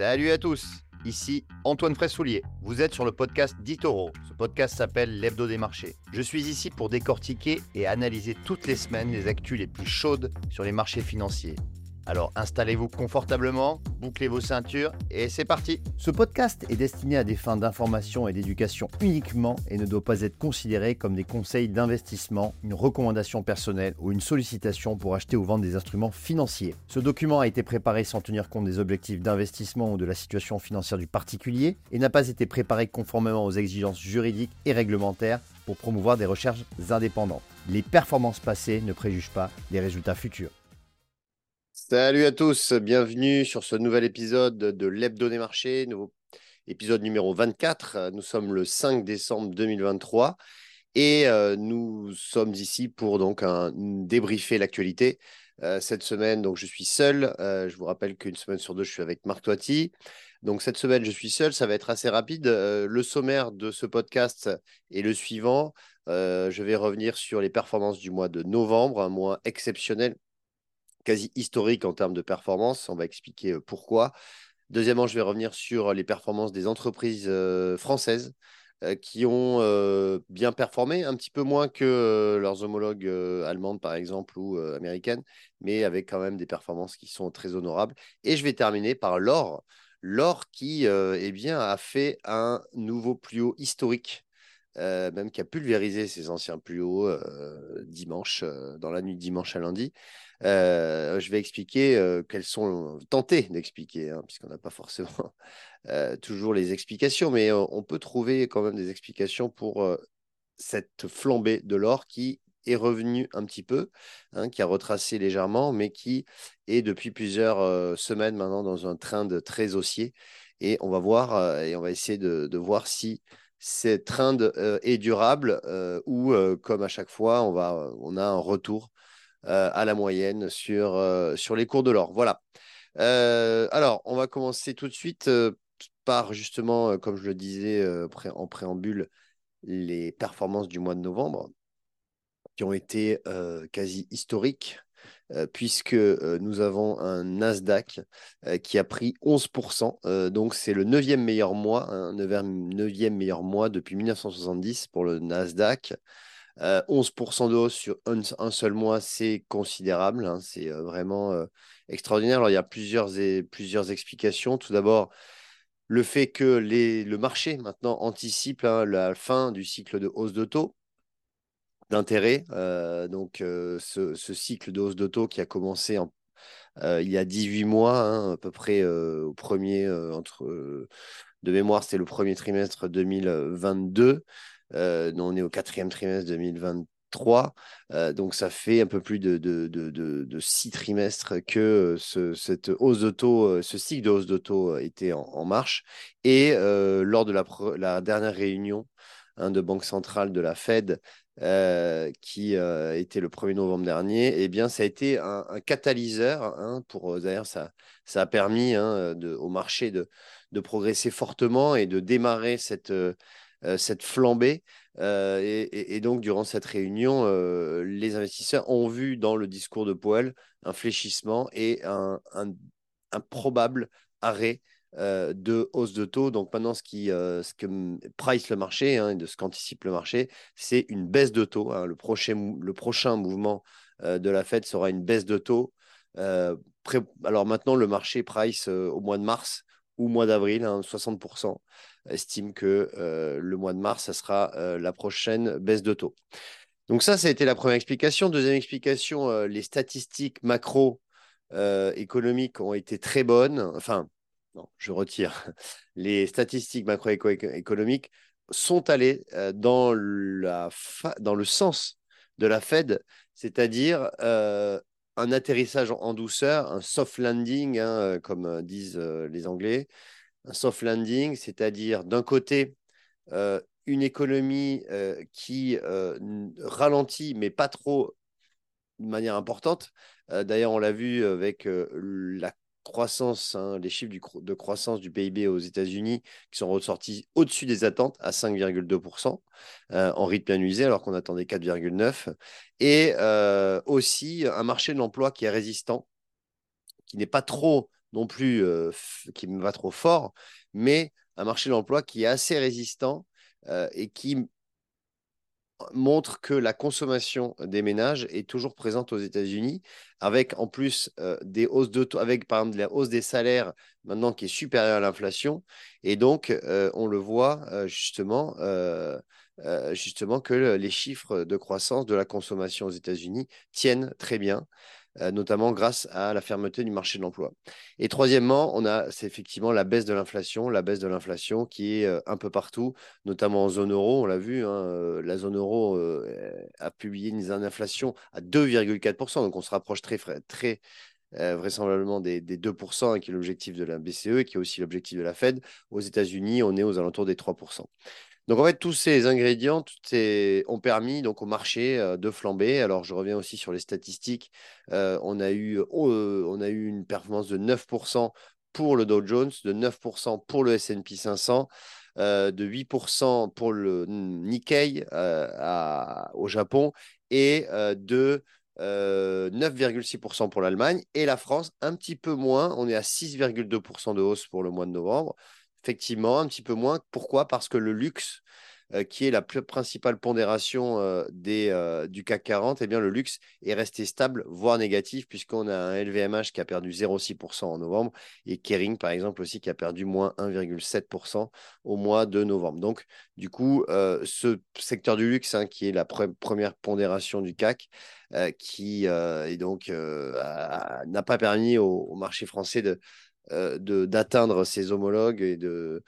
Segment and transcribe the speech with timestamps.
[0.00, 0.66] Salut à tous,
[1.04, 2.42] ici Antoine Fraissoulier.
[2.62, 4.12] Vous êtes sur le podcast d'Itoro.
[4.26, 5.94] Ce podcast s'appelle L'Hebdo des marchés.
[6.10, 10.32] Je suis ici pour décortiquer et analyser toutes les semaines les actus les plus chaudes
[10.48, 11.54] sur les marchés financiers.
[12.10, 17.36] Alors installez-vous confortablement, bouclez vos ceintures et c'est parti Ce podcast est destiné à des
[17.36, 22.52] fins d'information et d'éducation uniquement et ne doit pas être considéré comme des conseils d'investissement,
[22.64, 26.74] une recommandation personnelle ou une sollicitation pour acheter ou vendre des instruments financiers.
[26.88, 30.58] Ce document a été préparé sans tenir compte des objectifs d'investissement ou de la situation
[30.58, 35.76] financière du particulier et n'a pas été préparé conformément aux exigences juridiques et réglementaires pour
[35.76, 37.42] promouvoir des recherches indépendantes.
[37.68, 40.50] Les performances passées ne préjugent pas des résultats futurs.
[41.88, 45.88] Salut à tous, bienvenue sur ce nouvel épisode de l'Hebdo des marchés,
[46.68, 48.10] épisode numéro 24.
[48.12, 50.36] Nous sommes le 5 décembre 2023
[50.94, 53.42] et euh, nous sommes ici pour donc
[53.74, 55.18] débriefer l'actualité.
[55.62, 57.34] Euh, cette semaine, donc je suis seul.
[57.40, 59.90] Euh, je vous rappelle qu'une semaine sur deux, je suis avec Marc Toiti.
[60.42, 61.54] Donc cette semaine, je suis seul.
[61.54, 62.46] Ça va être assez rapide.
[62.46, 64.50] le sommaire de ce podcast
[64.92, 65.72] est le suivant.
[66.06, 70.14] je vais revenir sur les performances du mois de novembre, un mois exceptionnel
[71.04, 72.88] quasi historique en termes de performance.
[72.88, 74.12] On va expliquer euh, pourquoi.
[74.70, 78.34] Deuxièmement, je vais revenir sur les performances des entreprises euh, françaises
[78.84, 79.58] euh, qui ont
[80.28, 83.06] bien performé, un petit peu moins que leurs homologues
[83.46, 85.22] allemandes, par exemple, ou américaines,
[85.60, 87.94] mais avec quand même des performances qui sont très honorables.
[88.24, 89.64] Et je vais terminer par l'or.
[90.02, 94.24] L'or qui eh a fait un nouveau plus haut historique
[94.76, 97.10] même qui a pulvérisé ses anciens plus hauts
[97.84, 98.44] dimanche,
[98.78, 99.92] dans la nuit dimanche à lundi.
[100.42, 105.34] je vais expliquer quelles sont, tenter d'expliquer, hein, puisqu'on n'a pas forcément
[106.22, 109.96] toujours les explications, mais on peut trouver quand même des explications pour
[110.56, 113.90] cette flambée de l'or qui est revenue un petit peu,
[114.34, 116.26] hein, qui a retracé légèrement, mais qui
[116.66, 120.14] est depuis plusieurs semaines maintenant dans un train de très haussier.
[120.60, 123.22] Et on va voir et on va essayer de voir si
[123.60, 128.16] cette trend euh, est durable euh, ou, euh, comme à chaque fois, on, va, on
[128.16, 128.90] a un retour
[129.42, 131.02] à la moyenne sur,
[131.34, 132.12] sur les cours de l'or.
[132.12, 132.42] Voilà.
[132.96, 135.30] alors, on va commencer tout de suite
[136.04, 137.82] par justement, comme je le disais
[138.34, 139.08] en préambule,
[139.62, 141.48] les performances du mois de novembre
[142.54, 143.16] qui ont été
[143.72, 144.78] quasi historiques.
[145.32, 148.00] Euh, puisque euh, nous avons un Nasdaq
[148.46, 150.30] euh, qui a pris 11%.
[150.30, 155.94] donc, c'est le neuvième meilleur mois, meilleur mois depuis 1970 pour le Nasdaq.
[156.58, 161.46] 11% de hausse sur un, seul mois, c'est considérable, hein, c'est vraiment
[161.88, 162.38] extraordinaire.
[162.38, 164.58] Alors, il y a plusieurs, explications.
[164.58, 165.10] Tout d'abord,
[165.86, 170.44] le fait que le marché maintenant anticipe hein, la fin du cycle de hausse de
[170.44, 170.74] taux
[171.90, 172.44] d'intérêt.
[172.50, 175.98] Euh, donc, euh, ce, cycle de hausse de qui a commencé
[176.82, 180.88] euh, il y a 18 mois, hein, à peu près au premier, entre,
[181.42, 184.24] de mémoire, c'était le premier trimestre 2022.
[184.72, 187.54] on est au quatrième trimestre 2023.
[188.14, 193.78] donc, ça fait un peu plus de, six trimestres que ce, cette hausse de ce
[193.78, 195.84] cycle de hausse de était en, marche.
[196.22, 197.32] Et lors de
[197.76, 198.86] la dernière réunion
[199.40, 201.00] hein, de Banque centrale de la Fed,
[201.42, 206.58] euh, qui euh, était le 1er novembre dernier, eh bien, ça a été un, catalyseur.
[206.58, 207.72] Hein, pour euh, D'ailleurs, ça,
[208.04, 210.08] ça a permis hein, au marché de,
[210.52, 212.92] de, progresser fortement et de démarrer cette,
[213.78, 214.62] cette flambée.
[214.98, 217.24] Et, donc, durant cette réunion,
[217.82, 220.34] les investisseurs ont vu dans le discours de Powell
[220.64, 222.20] un fléchissement et un,
[223.12, 223.88] un probable
[224.20, 224.60] arrêt
[224.98, 226.32] euh, de hausse de taux.
[226.32, 227.66] Donc maintenant, ce, qui, euh, que
[228.16, 231.70] price le marché, hein, de ce qu'anticipe le marché, c'est une baisse de taux.
[231.70, 231.86] Hein.
[231.86, 233.62] Le, prochain, le prochain mouvement
[234.02, 235.72] euh, de la Fed sera une baisse de taux.
[236.16, 239.62] alors maintenant, le marché price au mois de mars
[239.96, 241.56] ou mois d'avril, 60% hein,
[242.08, 242.90] estime que
[243.40, 246.16] le mois de mars, ça sera la prochaine baisse de taux.
[246.88, 248.28] Donc ça, ça a été la première explication.
[248.28, 251.00] Deuxième explication, les statistiques macro
[251.52, 253.60] économiques ont été très bonnes.
[253.76, 254.08] Enfin,
[254.54, 255.32] non, je retire.
[255.96, 258.10] Les statistiques macroéconomiques
[258.50, 260.70] sont allées euh, dans, la
[261.20, 261.98] dans le sens
[262.38, 263.02] de la Fed,
[263.34, 264.80] c'est-à-dire euh,
[265.16, 269.88] un atterrissage en douceur, un soft landing, hein, euh, comme disent les Anglais.
[270.46, 272.74] Un soft landing, c'est-à-dire d'un côté,
[273.86, 274.82] une économie
[275.32, 275.78] qui
[276.58, 278.16] ralentit, mais pas trop
[278.98, 279.92] de manière importante.
[280.28, 285.58] D'ailleurs, on l'a vu avec la croissance, hein, les chiffres de croissance du PIB aux
[285.58, 289.42] États-Unis qui sont ressortis au-dessus des attentes à 5,2%
[289.92, 292.34] euh, en rythme annuisé alors qu'on attendait 4,9%.
[292.80, 296.06] Et euh, aussi un marché de l'emploi qui est résistant,
[297.06, 298.64] qui n'est pas trop non plus
[299.34, 300.34] qui me va trop fort,
[300.74, 303.24] mais un marché de l'emploi qui est assez résistant
[303.92, 304.48] et qui
[305.92, 309.82] montre que la consommation des ménages est toujours présente aux États-Unis,
[310.20, 313.72] avec en plus euh, des hausses de avec la hausse des salaires
[314.04, 315.62] maintenant qui est supérieure à l'inflation.
[316.02, 318.56] Et donc, euh, on le voit euh, justement,
[319.92, 324.66] justement que les chiffres de croissance de la consommation aux États-Unis tiennent très bien.
[325.18, 327.52] Euh, notamment grâce à la fermeté du marché de l'emploi.
[327.98, 332.06] Et troisièmement, on a effectivement la baisse de l'inflation, la baisse de l'inflation qui est
[332.06, 334.22] euh, un peu partout, notamment en zone euro.
[334.22, 335.98] On l'a vu, hein, euh, la zone euro
[336.78, 340.80] a publié une inflation à 2,4%, donc on se rapproche très,
[341.32, 344.80] vraisemblablement des, des 2%, hein, qui est l'objectif de la BCE et qui est aussi
[344.80, 345.60] l'objectif de la Fed.
[345.90, 347.86] Aux États-Unis, on est aux alentours des 3%.
[348.48, 349.84] Donc en fait, tous ces ingrédients
[350.66, 352.80] ont permis donc au marché euh, de flamber.
[352.80, 354.50] Alors je reviens aussi sur les statistiques.
[354.92, 355.84] Euh, on, a eu, euh,
[356.46, 358.32] on a eu une performance de 9%
[358.72, 361.68] pour le Dow Jones, de 9% pour le S&P 500,
[362.16, 365.04] de 8% pour le Nikkei
[366.34, 366.92] au Japon
[367.30, 367.66] et
[367.96, 368.44] de
[368.78, 372.74] 9,6% pour l'Allemagne et la France un petit peu moins.
[372.78, 375.34] On est à 6,2% de hausse pour le mois de novembre
[375.82, 377.00] effectivement, un petit peu moins.
[377.10, 377.48] Pourquoi?
[377.48, 378.42] Parce que le luxe,
[378.94, 383.38] euh, qui est la principale pondération euh, euh, du CAC 40, eh bien, le luxe
[383.62, 388.10] est resté stable, voire négatif, puisqu'on a un LVMH qui a perdu 0,6% en novembre
[388.46, 391.50] et Kering, par exemple, aussi qui a perdu moins 1,7%
[391.84, 392.80] au mois de novembre.
[392.80, 393.04] Donc,
[393.36, 397.88] du coup, ce secteur du luxe, hein, qui est la première pondération du CAC,
[398.58, 399.46] qui n'a
[401.24, 402.98] pas permis au marché français de,
[403.50, 406.02] d'atteindre ses homologues et de,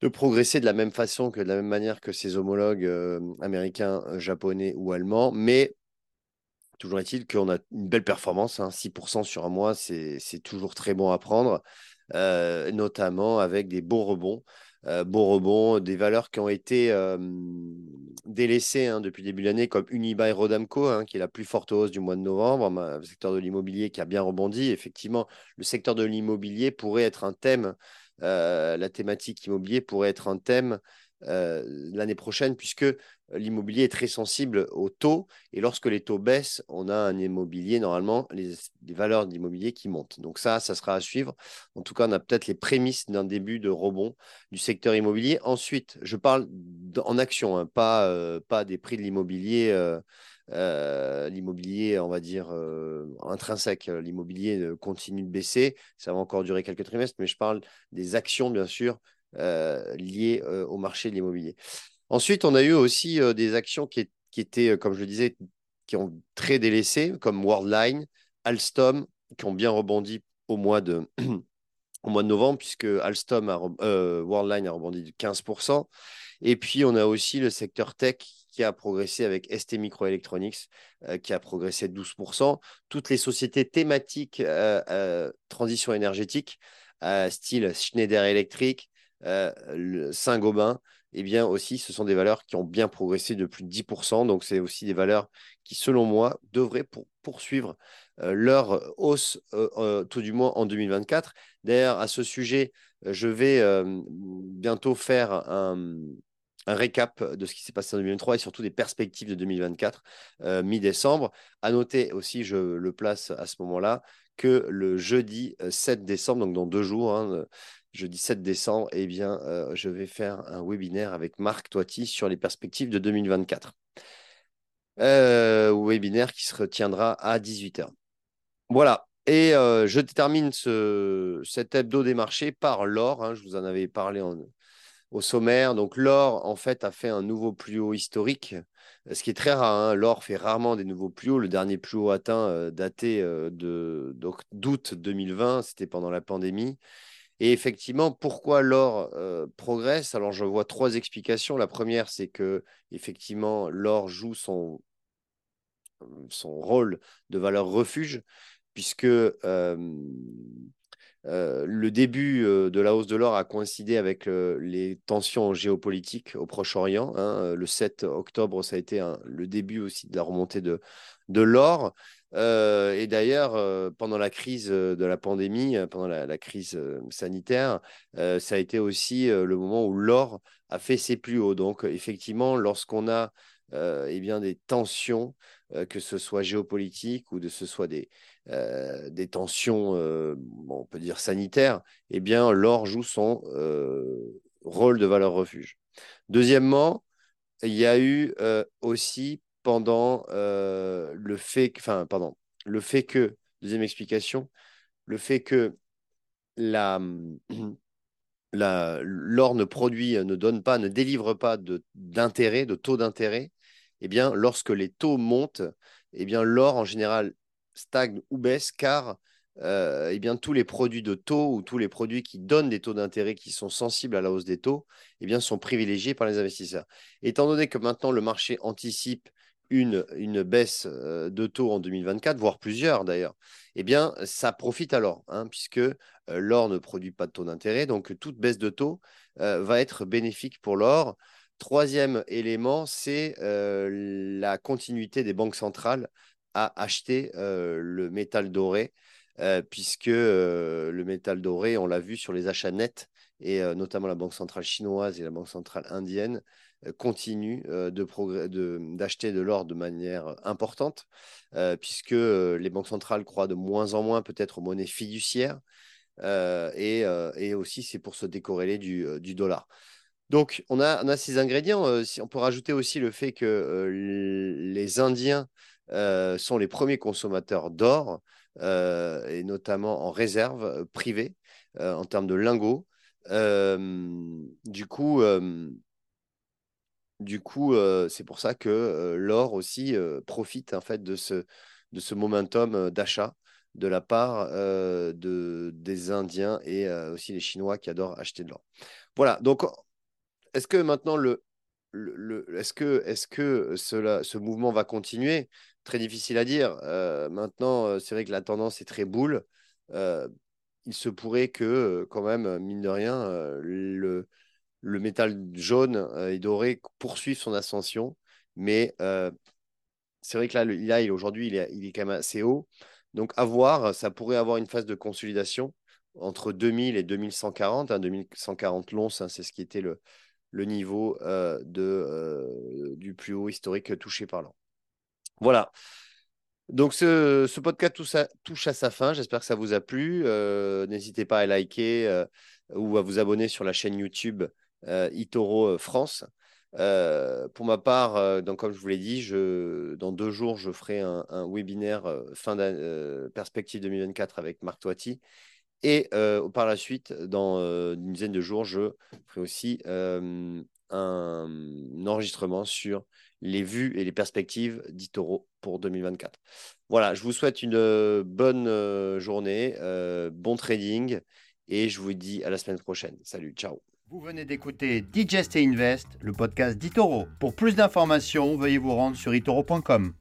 [0.00, 3.20] de progresser de la même façon que de la même manière que ses homologues euh,
[3.40, 5.32] américains, euh, japonais ou allemands.
[5.32, 5.74] Mais
[6.78, 9.22] toujours est-il qu'on a une belle performance, 6% hein.
[9.22, 11.62] sur un mois, c'est toujours très bon à prendre,
[12.14, 14.42] notamment avec des bons rebonds.
[14.86, 16.90] Euh, bon rebond, des valeurs qui ont été
[18.26, 21.72] délaissées hein, depuis début de l'année, comme Unibail Rodamco, hein, qui est la plus forte
[21.72, 24.70] hausse du mois de novembre, le secteur de l'immobilier qui a bien rebondi.
[24.70, 27.74] Effectivement, le secteur de l'immobilier pourrait être un thème,
[28.22, 30.78] euh, la thématique immobilier pourrait être un thème
[31.24, 31.62] euh,
[31.92, 32.86] l'année prochaine, puisque
[33.32, 35.26] l'immobilier est très sensible aux taux.
[35.52, 38.54] Et lorsque les taux baissent, on a un immobilier, normalement, les,
[38.94, 40.20] valeurs de l'immobilier qui montent.
[40.20, 41.34] Donc ça, ça sera à suivre.
[41.74, 44.16] En tout cas, on a peut-être les prémices d'un début de rebond
[44.52, 45.38] du secteur immobilier.
[45.42, 46.48] Ensuite, je parle
[47.04, 49.70] en action, hein, pas, euh, pas des prix de l'immobilier.
[50.52, 52.50] Euh, l'immobilier, on va dire,
[53.22, 53.86] intrinsèque.
[53.86, 55.76] L'immobilier continue de baisser.
[55.98, 57.60] Ça va encore durer quelques trimestres, mais je parle
[57.92, 58.98] des actions, bien sûr,
[59.36, 61.54] euh, liées euh, au marché de l'immobilier.
[62.10, 65.36] Ensuite, on a eu aussi euh, des actions qui, étaient, comme je le disais,
[65.86, 68.06] qui ont très délaissé, comme Worldline,
[68.44, 69.06] Alstom,
[69.38, 71.08] qui ont bien rebondi au mois de,
[72.04, 73.58] novembre, puisque Alstom, a,
[74.22, 75.88] Worldline a rebondi de 15%.
[76.42, 78.16] Et puis, on a aussi le secteur tech
[78.52, 80.68] qui a progressé avec ST Microelectronics,
[81.22, 82.58] qui a progressé de 12%.
[82.88, 84.42] Toutes les sociétés thématiques
[85.48, 86.58] transition énergétique,
[87.30, 88.90] style Schneider Electric,
[89.24, 90.80] euh, Saint-Gobain,
[91.12, 94.24] eh bien aussi, ce sont des valeurs qui ont bien progressé de plus de 10%.
[94.26, 95.28] Donc, c'est aussi des valeurs
[95.64, 96.88] qui, selon moi, devraient
[97.22, 97.76] poursuivre
[98.20, 101.34] euh, leur hausse, euh, tout du moins en 2024.
[101.64, 102.72] D'ailleurs, à ce sujet,
[103.04, 103.62] je vais
[104.06, 105.96] bientôt faire un,
[106.66, 110.02] un récap de ce qui s'est passé en 2023 et surtout des perspectives de 2024
[110.62, 111.32] mi-décembre.
[111.62, 114.02] À noter aussi, je le place à ce moment-là,
[114.36, 117.44] que le jeudi 7 décembre, donc dans deux jours, hein,
[117.92, 122.28] jeudi 7 décembre, eh bien, euh, je vais faire un webinaire avec Marc Toiti sur
[122.28, 123.72] les perspectives de 2024.
[125.00, 127.88] Euh, webinaire qui se retiendra à 18h.
[128.68, 129.06] Voilà.
[129.26, 133.24] Et euh, je termine ce, cet hebdo des marchés par l'or.
[133.24, 133.34] Hein.
[133.34, 134.22] je vous en avais parlé
[135.10, 135.74] au sommaire.
[135.74, 138.54] Donc, l'or, en fait, a fait un nouveau plus haut historique,
[139.10, 139.74] ce qui est très rare.
[139.74, 139.94] Hein.
[139.94, 141.38] L'or fait rarement des nouveaux plus hauts.
[141.38, 144.16] Le dernier plus haut atteint, daté de,
[144.52, 146.78] d'août 2020, c'était pendant la pandémie.
[147.40, 150.14] Et effectivement, pourquoi l'or euh, progresse?
[150.14, 151.56] Alors, je vois trois explications.
[151.56, 154.80] La première, c'est que effectivement, l'or joue son,
[156.28, 156.98] son rôle
[157.30, 158.22] de valeur refuge,
[158.74, 159.32] puisque euh,
[161.26, 166.46] euh, le début de la hausse de l'or a coïncidé avec les tensions géopolitiques au
[166.46, 167.14] Proche-Orient.
[167.16, 167.54] Hein.
[167.54, 170.80] Le 7 octobre, ça a été le début aussi de la remontée de,
[171.28, 171.94] de l'or.
[172.34, 177.80] Euh, et d'ailleurs, euh, pendant la crise euh, de la pandémie, pendant la, crise sanitaire,
[178.14, 181.54] ça a été aussi le moment où l'or a fait ses plus hauts.
[181.54, 183.32] Donc, effectivement, lorsqu'on a
[183.72, 185.34] eh bien, des tensions,
[185.88, 188.08] que ce soit géopolitiques ou que ce soit des,
[188.46, 193.42] des tensions, on peut dire sanitaires, eh bien, l'or joue son
[194.64, 195.78] rôle de valeur refuge.
[196.28, 197.04] Deuxièmement,
[197.62, 198.34] il y a eu
[198.80, 204.48] aussi pendant le fait, enfin, pardon, le fait que, deuxième explication,
[205.06, 205.76] le fait que
[206.56, 207.00] la,
[208.52, 211.58] l'or ne produit, ne donne pas, ne délivre pas
[211.94, 213.50] d'intérêt, de, taux d'intérêt,
[214.00, 215.62] eh bien, lorsque les taux montent,
[216.12, 217.34] eh bien, l'or en général
[217.74, 219.16] stagne ou baisse car
[219.62, 222.80] euh, eh bien, tous les produits de taux ou tous les produits qui donnent des
[222.80, 224.86] taux d'intérêt qui sont sensibles à la hausse des taux
[225.20, 226.86] bien, sont privilégiés par les investisseurs.
[227.22, 229.28] Étant donné que maintenant le marché anticipe
[229.70, 233.34] une, baisse euh, de taux en 2024, voire plusieurs d'ailleurs,
[233.76, 235.94] eh bien, ça profite alors, hein, puisque euh,
[236.28, 237.86] l'or ne produit pas de taux d'intérêt.
[237.86, 239.00] Donc, toute baisse de taux
[239.40, 241.16] euh, va être bénéfique pour l'or.
[241.58, 246.08] Troisième élément, c'est la continuité des banques centrales
[246.54, 248.94] à acheter le métal doré,
[249.68, 253.10] puisque le métal doré, on l'a vu sur les achats nets,
[253.40, 256.40] et notamment la Banque centrale chinoise et la Banque centrale indienne,
[256.98, 261.06] continue euh, d'acheter de, l'or de manière importante,
[261.54, 265.60] euh, puisque les banques centrales croient de moins en moins peut-être aux monnaies fiduciaires,
[266.22, 267.00] et,
[267.36, 269.66] et, aussi c'est pour se décorréler du, du, dollar.
[270.28, 271.82] Donc on a, on a ces ingrédients.
[272.20, 275.48] on peut rajouter aussi le fait que les Indiens
[275.88, 278.20] sont les premiers consommateurs d'or,
[278.60, 281.34] et notamment en réserve privée,
[281.78, 282.86] en termes de lingots.
[283.26, 285.22] du coup,
[287.20, 287.74] du coup,
[288.08, 289.94] c'est pour ça que l'or aussi
[290.26, 291.44] profite en fait de ce,
[291.92, 293.34] de ce momentum d'achat
[293.74, 298.64] de la part de, des Indiens et aussi les Chinois qui adorent acheter de l'or.
[299.16, 299.62] Voilà, donc
[300.54, 301.44] est-ce que maintenant le,
[301.92, 305.48] le, est-ce que, est que cela, ce mouvement va continuer?
[305.84, 306.76] Très difficile à dire.
[307.30, 309.44] maintenant, c'est vrai que la tendance est très boule.
[309.90, 313.28] il se pourrait que, quand même, mine de rien,
[313.60, 314.28] le,
[314.80, 318.16] le métal jaune euh, et doré poursuive son ascension.
[318.56, 319.30] Mais euh,
[320.20, 322.66] c'est vrai que là, aujourd'hui, il est, il est quand même assez haut.
[323.14, 325.74] Donc, à voir, ça pourrait avoir une phase de consolidation
[326.18, 327.92] entre 2000 et 2140.
[327.92, 330.00] 2140 l'once, c'est ce qui était le,
[330.52, 331.58] niveau euh,
[332.96, 334.54] du plus haut historique touché par l'an.
[335.40, 335.72] Voilà.
[336.68, 337.96] Donc, ce, podcast
[338.44, 339.12] touche à sa fin.
[339.12, 340.24] J'espère que ça vous a plu.
[340.88, 342.24] N'hésitez pas à liker
[342.74, 344.44] ou à vous abonner sur la chaîne YouTube
[344.86, 346.24] Itoro euh, France.
[346.78, 349.28] Euh, pour ma part, comme je vous l'ai dit,
[349.98, 352.56] dans deux jours, je ferai un, webinaire fin
[353.34, 355.20] perspective 2024 avec Marc Toiti.
[355.82, 356.08] Et
[356.54, 358.92] par la suite, dans une dizaine de jours, je
[359.26, 363.02] ferai aussi un, enregistrement sur
[363.42, 366.38] les vues et les perspectives d'Itoro pour 2024.
[366.88, 369.74] Voilà, je vous souhaite une bonne journée,
[370.32, 371.18] bon trading
[371.66, 373.16] et je vous dis à la semaine prochaine.
[373.24, 373.80] Salut, ciao.
[374.12, 377.28] Vous venez d'écouter Digest et Invest, le podcast d'Itoro.
[377.38, 380.14] Pour plus d'informations, veuillez vous rendre sur itoro.com.